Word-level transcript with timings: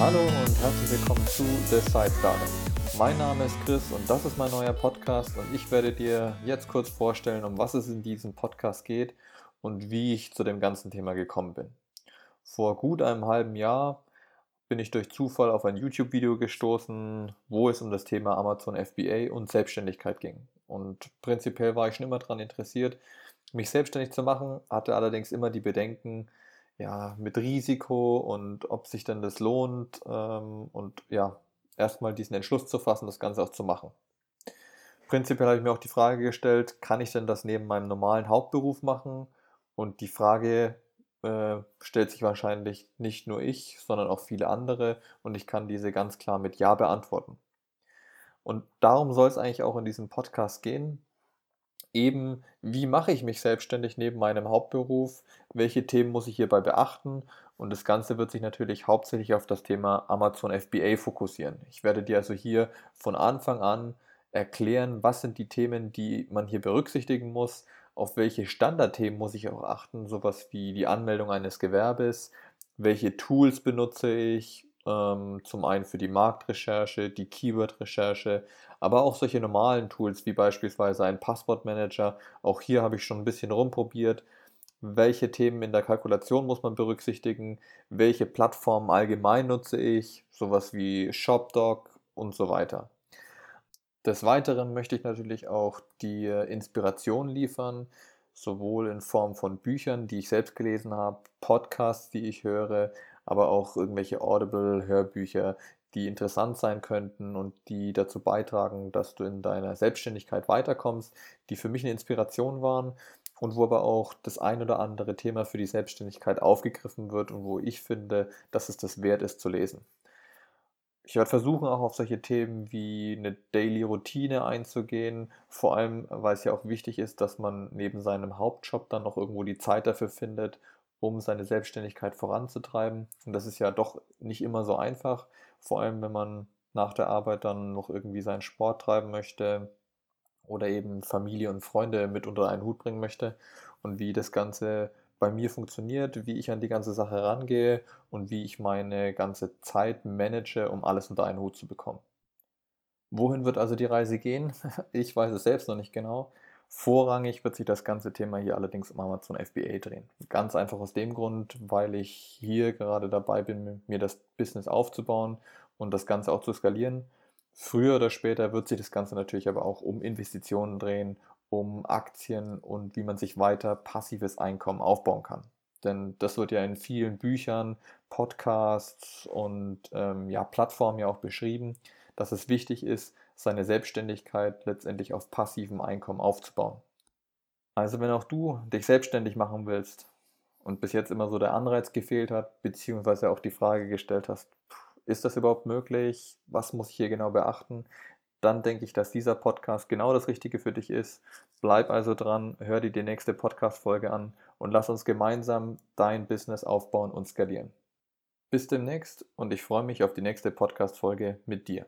herzlich 0.00 0.92
willkommen 0.92 1.26
zu 1.26 1.44
The 1.68 1.78
Side 1.78 2.10
Starter. 2.18 2.46
Mein 2.96 3.18
Name 3.18 3.44
ist 3.44 3.54
Chris 3.66 3.92
und 3.92 4.08
das 4.08 4.24
ist 4.24 4.38
mein 4.38 4.50
neuer 4.50 4.72
Podcast 4.72 5.36
und 5.36 5.54
ich 5.54 5.70
werde 5.70 5.92
dir 5.92 6.38
jetzt 6.46 6.68
kurz 6.68 6.88
vorstellen, 6.88 7.44
um 7.44 7.58
was 7.58 7.74
es 7.74 7.86
in 7.86 8.02
diesem 8.02 8.32
Podcast 8.32 8.86
geht 8.86 9.14
und 9.60 9.90
wie 9.90 10.14
ich 10.14 10.32
zu 10.32 10.42
dem 10.42 10.58
ganzen 10.58 10.90
Thema 10.90 11.12
gekommen 11.12 11.52
bin. 11.52 11.68
Vor 12.44 12.78
gut 12.78 13.02
einem 13.02 13.26
halben 13.26 13.54
Jahr 13.56 14.02
bin 14.70 14.78
ich 14.78 14.90
durch 14.90 15.10
Zufall 15.10 15.50
auf 15.50 15.66
ein 15.66 15.76
YouTube-Video 15.76 16.38
gestoßen, 16.38 17.32
wo 17.50 17.68
es 17.68 17.82
um 17.82 17.90
das 17.90 18.04
Thema 18.04 18.38
Amazon 18.38 18.82
FBA 18.82 19.30
und 19.30 19.50
Selbstständigkeit 19.50 20.18
ging. 20.18 20.48
Und 20.66 21.10
prinzipiell 21.20 21.76
war 21.76 21.88
ich 21.88 21.96
schon 21.96 22.06
immer 22.06 22.18
daran 22.18 22.40
interessiert, 22.40 22.96
mich 23.52 23.68
selbstständig 23.68 24.12
zu 24.12 24.22
machen, 24.22 24.60
hatte 24.70 24.94
allerdings 24.94 25.30
immer 25.30 25.50
die 25.50 25.60
Bedenken, 25.60 26.28
ja, 26.80 27.14
mit 27.18 27.36
Risiko 27.36 28.16
und 28.16 28.70
ob 28.70 28.86
sich 28.86 29.04
denn 29.04 29.20
das 29.20 29.38
lohnt 29.38 30.00
ähm, 30.06 30.70
und 30.72 31.04
ja, 31.10 31.38
erstmal 31.76 32.14
diesen 32.14 32.34
Entschluss 32.34 32.66
zu 32.66 32.78
fassen, 32.78 33.04
das 33.06 33.20
Ganze 33.20 33.42
auch 33.42 33.50
zu 33.50 33.62
machen. 33.64 33.90
Prinzipiell 35.06 35.46
habe 35.46 35.58
ich 35.58 35.62
mir 35.62 35.72
auch 35.72 35.78
die 35.78 35.88
Frage 35.88 36.22
gestellt, 36.22 36.80
kann 36.80 37.02
ich 37.02 37.12
denn 37.12 37.26
das 37.26 37.44
neben 37.44 37.66
meinem 37.66 37.86
normalen 37.86 38.28
Hauptberuf 38.28 38.82
machen? 38.82 39.26
Und 39.74 40.00
die 40.00 40.08
Frage 40.08 40.80
äh, 41.22 41.58
stellt 41.80 42.10
sich 42.12 42.22
wahrscheinlich 42.22 42.88
nicht 42.96 43.26
nur 43.26 43.42
ich, 43.42 43.78
sondern 43.80 44.08
auch 44.08 44.20
viele 44.20 44.48
andere 44.48 45.02
und 45.22 45.34
ich 45.34 45.46
kann 45.46 45.68
diese 45.68 45.92
ganz 45.92 46.16
klar 46.16 46.38
mit 46.38 46.56
Ja 46.56 46.74
beantworten. 46.76 47.38
Und 48.42 48.64
darum 48.80 49.12
soll 49.12 49.28
es 49.28 49.36
eigentlich 49.36 49.62
auch 49.62 49.76
in 49.76 49.84
diesem 49.84 50.08
Podcast 50.08 50.62
gehen. 50.62 51.04
Eben, 51.92 52.42
wie 52.62 52.86
mache 52.86 53.12
ich 53.12 53.22
mich 53.22 53.40
selbstständig 53.40 53.98
neben 53.98 54.18
meinem 54.18 54.48
Hauptberuf? 54.48 55.22
Welche 55.52 55.86
Themen 55.86 56.12
muss 56.12 56.28
ich 56.28 56.36
hierbei 56.36 56.60
beachten? 56.60 57.24
Und 57.56 57.70
das 57.70 57.84
Ganze 57.84 58.16
wird 58.16 58.30
sich 58.30 58.40
natürlich 58.40 58.86
hauptsächlich 58.86 59.34
auf 59.34 59.46
das 59.46 59.62
Thema 59.62 60.04
Amazon 60.08 60.52
FBA 60.52 60.96
fokussieren. 60.96 61.56
Ich 61.70 61.84
werde 61.84 62.02
dir 62.02 62.16
also 62.18 62.32
hier 62.32 62.70
von 62.94 63.16
Anfang 63.16 63.60
an 63.60 63.94
erklären, 64.32 65.02
was 65.02 65.20
sind 65.20 65.38
die 65.38 65.48
Themen, 65.48 65.92
die 65.92 66.28
man 66.30 66.46
hier 66.46 66.60
berücksichtigen 66.60 67.32
muss, 67.32 67.66
auf 67.94 68.16
welche 68.16 68.46
Standardthemen 68.46 69.18
muss 69.18 69.34
ich 69.34 69.48
auch 69.48 69.64
achten, 69.64 70.06
sowas 70.08 70.48
wie 70.52 70.72
die 70.72 70.86
Anmeldung 70.86 71.30
eines 71.30 71.58
Gewerbes, 71.58 72.30
welche 72.76 73.16
Tools 73.16 73.60
benutze 73.60 74.10
ich, 74.14 74.66
ähm, 74.86 75.40
zum 75.44 75.64
einen 75.64 75.84
für 75.84 75.98
die 75.98 76.08
Marktrecherche, 76.08 77.10
die 77.10 77.26
Keyword-Recherche, 77.26 78.44
aber 78.80 79.02
auch 79.02 79.14
solche 79.14 79.40
normalen 79.40 79.88
Tools 79.90 80.26
wie 80.26 80.32
beispielsweise 80.32 81.04
ein 81.04 81.20
Passwortmanager. 81.20 82.18
Auch 82.42 82.60
hier 82.60 82.82
habe 82.82 82.96
ich 82.96 83.04
schon 83.04 83.18
ein 83.18 83.24
bisschen 83.24 83.52
rumprobiert. 83.52 84.24
Welche 84.80 85.30
Themen 85.30 85.62
in 85.62 85.72
der 85.72 85.82
Kalkulation 85.82 86.46
muss 86.46 86.62
man 86.62 86.74
berücksichtigen? 86.74 87.58
Welche 87.90 88.24
Plattformen 88.24 88.90
allgemein 88.90 89.46
nutze 89.46 89.76
ich? 89.76 90.24
Sowas 90.30 90.72
wie 90.72 91.12
ShopDoc 91.12 91.90
und 92.14 92.34
so 92.34 92.48
weiter. 92.48 92.88
Des 94.06 94.24
Weiteren 94.24 94.72
möchte 94.72 94.96
ich 94.96 95.04
natürlich 95.04 95.48
auch 95.48 95.80
die 96.00 96.24
Inspiration 96.24 97.28
liefern, 97.28 97.86
sowohl 98.32 98.88
in 98.88 99.02
Form 99.02 99.34
von 99.34 99.58
Büchern, 99.58 100.06
die 100.06 100.20
ich 100.20 100.30
selbst 100.30 100.56
gelesen 100.56 100.94
habe, 100.94 101.20
Podcasts, 101.42 102.08
die 102.08 102.26
ich 102.26 102.42
höre, 102.42 102.92
aber 103.26 103.50
auch 103.50 103.76
irgendwelche 103.76 104.22
Audible-Hörbücher, 104.22 105.58
die 105.94 106.06
interessant 106.06 106.56
sein 106.56 106.80
könnten 106.80 107.36
und 107.36 107.52
die 107.68 107.92
dazu 107.92 108.20
beitragen, 108.20 108.92
dass 108.92 109.14
du 109.14 109.24
in 109.24 109.42
deiner 109.42 109.76
Selbstständigkeit 109.76 110.48
weiterkommst, 110.48 111.12
die 111.48 111.56
für 111.56 111.68
mich 111.68 111.82
eine 111.82 111.92
Inspiration 111.92 112.62
waren 112.62 112.92
und 113.40 113.56
wo 113.56 113.64
aber 113.64 113.82
auch 113.82 114.14
das 114.22 114.38
ein 114.38 114.62
oder 114.62 114.78
andere 114.78 115.16
Thema 115.16 115.44
für 115.44 115.58
die 115.58 115.66
Selbstständigkeit 115.66 116.40
aufgegriffen 116.42 117.10
wird 117.10 117.30
und 117.30 117.44
wo 117.44 117.58
ich 117.58 117.82
finde, 117.82 118.28
dass 118.50 118.68
es 118.68 118.76
das 118.76 119.02
wert 119.02 119.22
ist 119.22 119.40
zu 119.40 119.48
lesen. 119.48 119.80
Ich 121.04 121.16
werde 121.16 121.28
versuchen, 121.28 121.66
auch 121.66 121.80
auf 121.80 121.94
solche 121.96 122.22
Themen 122.22 122.70
wie 122.70 123.16
eine 123.18 123.36
Daily 123.50 123.82
Routine 123.82 124.44
einzugehen, 124.44 125.32
vor 125.48 125.76
allem, 125.76 126.06
weil 126.08 126.34
es 126.34 126.44
ja 126.44 126.52
auch 126.52 126.64
wichtig 126.64 127.00
ist, 127.00 127.20
dass 127.20 127.38
man 127.38 127.68
neben 127.72 128.00
seinem 128.00 128.38
Hauptjob 128.38 128.88
dann 128.90 129.02
noch 129.02 129.16
irgendwo 129.16 129.42
die 129.42 129.58
Zeit 129.58 129.88
dafür 129.88 130.08
findet, 130.08 130.60
um 131.00 131.20
seine 131.20 131.44
Selbstständigkeit 131.44 132.14
voranzutreiben. 132.16 133.08
Und 133.26 133.32
das 133.32 133.46
ist 133.46 133.58
ja 133.58 133.70
doch 133.70 134.00
nicht 134.20 134.42
immer 134.42 134.64
so 134.64 134.76
einfach, 134.76 135.26
vor 135.60 135.80
allem 135.82 136.02
wenn 136.02 136.12
man 136.12 136.46
nach 136.72 136.94
der 136.94 137.08
Arbeit 137.08 137.44
dann 137.44 137.72
noch 137.74 137.90
irgendwie 137.90 138.20
seinen 138.22 138.42
Sport 138.42 138.82
treiben 138.82 139.10
möchte 139.10 139.70
oder 140.46 140.68
eben 140.68 141.02
Familie 141.02 141.50
und 141.50 141.62
Freunde 141.62 142.08
mit 142.08 142.26
unter 142.26 142.48
einen 142.48 142.62
Hut 142.62 142.78
bringen 142.78 143.00
möchte 143.00 143.36
und 143.82 143.98
wie 143.98 144.12
das 144.12 144.32
Ganze 144.32 144.92
bei 145.18 145.30
mir 145.30 145.50
funktioniert, 145.50 146.26
wie 146.26 146.38
ich 146.38 146.50
an 146.50 146.60
die 146.60 146.68
ganze 146.68 146.94
Sache 146.94 147.22
rangehe 147.22 147.82
und 148.10 148.30
wie 148.30 148.44
ich 148.44 148.58
meine 148.58 149.12
ganze 149.14 149.60
Zeit 149.60 150.04
manage, 150.04 150.70
um 150.70 150.84
alles 150.84 151.10
unter 151.10 151.24
einen 151.24 151.40
Hut 151.40 151.56
zu 151.56 151.66
bekommen. 151.66 152.00
Wohin 153.10 153.44
wird 153.44 153.58
also 153.58 153.76
die 153.76 153.84
Reise 153.84 154.18
gehen? 154.18 154.52
Ich 154.92 155.14
weiß 155.14 155.32
es 155.32 155.44
selbst 155.44 155.68
noch 155.68 155.76
nicht 155.76 155.92
genau. 155.92 156.32
Vorrangig 156.72 157.42
wird 157.42 157.56
sich 157.56 157.66
das 157.66 157.82
ganze 157.82 158.12
Thema 158.12 158.38
hier 158.38 158.54
allerdings 158.54 158.92
um 158.92 159.00
Amazon 159.00 159.36
FBA 159.36 159.78
drehen. 159.80 160.08
Ganz 160.28 160.54
einfach 160.54 160.78
aus 160.78 160.92
dem 160.92 161.14
Grund, 161.14 161.56
weil 161.60 161.96
ich 161.96 162.38
hier 162.38 162.72
gerade 162.72 163.08
dabei 163.08 163.42
bin, 163.42 163.82
mir 163.88 163.98
das 163.98 164.20
Business 164.36 164.68
aufzubauen 164.68 165.36
und 165.78 165.90
das 165.90 166.06
Ganze 166.06 166.30
auch 166.30 166.42
zu 166.42 166.52
skalieren. 166.52 167.04
Früher 167.52 167.96
oder 167.96 168.08
später 168.08 168.52
wird 168.52 168.68
sich 168.68 168.78
das 168.78 168.92
Ganze 168.92 169.16
natürlich 169.16 169.48
aber 169.48 169.64
auch 169.64 169.82
um 169.82 170.00
Investitionen 170.00 170.78
drehen, 170.78 171.16
um 171.50 171.84
Aktien 171.86 172.58
und 172.58 172.94
wie 172.94 173.02
man 173.02 173.18
sich 173.18 173.36
weiter 173.36 173.74
passives 173.74 174.38
Einkommen 174.38 174.80
aufbauen 174.80 175.24
kann. 175.24 175.42
Denn 175.82 176.14
das 176.20 176.38
wird 176.38 176.52
ja 176.52 176.62
in 176.62 176.76
vielen 176.76 177.18
Büchern, 177.18 177.78
Podcasts 178.10 179.26
und 179.26 179.80
ähm, 179.90 180.30
ja, 180.30 180.44
Plattformen 180.44 181.00
ja 181.00 181.08
auch 181.08 181.18
beschrieben, 181.18 181.76
dass 182.14 182.30
es 182.30 182.48
wichtig 182.48 182.86
ist, 182.86 183.12
seine 183.42 183.64
Selbstständigkeit 183.64 184.64
letztendlich 184.66 185.14
auf 185.14 185.30
passivem 185.30 185.80
Einkommen 185.80 186.20
aufzubauen. 186.20 186.80
Also 187.74 188.00
wenn 188.00 188.10
auch 188.10 188.24
du 188.24 188.60
dich 188.72 188.86
selbstständig 188.86 189.36
machen 189.36 189.66
willst 189.66 190.06
und 190.64 190.80
bis 190.80 190.92
jetzt 190.92 191.10
immer 191.10 191.28
so 191.28 191.38
der 191.38 191.54
Anreiz 191.54 191.92
gefehlt 191.92 192.30
hat, 192.30 192.60
beziehungsweise 192.62 193.30
auch 193.30 193.38
die 193.38 193.50
Frage 193.50 193.88
gestellt 193.88 194.28
hast, 194.28 194.48
ist 195.06 195.24
das 195.24 195.36
überhaupt 195.36 195.66
möglich? 195.66 196.36
Was 196.46 196.72
muss 196.72 196.90
ich 196.90 196.96
hier 196.96 197.08
genau 197.08 197.30
beachten? 197.30 197.84
dann 198.40 198.62
denke 198.62 198.84
ich, 198.84 198.92
dass 198.92 199.10
dieser 199.10 199.34
Podcast 199.34 199.88
genau 199.88 200.12
das 200.12 200.28
Richtige 200.28 200.58
für 200.58 200.72
dich 200.72 200.90
ist. 200.90 201.22
Bleib 201.60 201.90
also 201.90 202.14
dran, 202.14 202.56
hör 202.58 202.80
dir 202.80 202.90
die 202.90 203.02
nächste 203.02 203.34
Podcast-Folge 203.34 204.10
an 204.10 204.32
und 204.58 204.72
lass 204.72 204.88
uns 204.88 205.04
gemeinsam 205.04 205.76
dein 205.96 206.26
Business 206.26 206.64
aufbauen 206.64 207.10
und 207.10 207.28
skalieren. 207.28 207.70
Bis 208.50 208.66
demnächst 208.66 209.26
und 209.36 209.52
ich 209.52 209.62
freue 209.62 209.82
mich 209.82 210.02
auf 210.02 210.14
die 210.14 210.22
nächste 210.22 210.50
Podcast-Folge 210.50 211.38
mit 211.46 211.68
dir. 211.68 211.86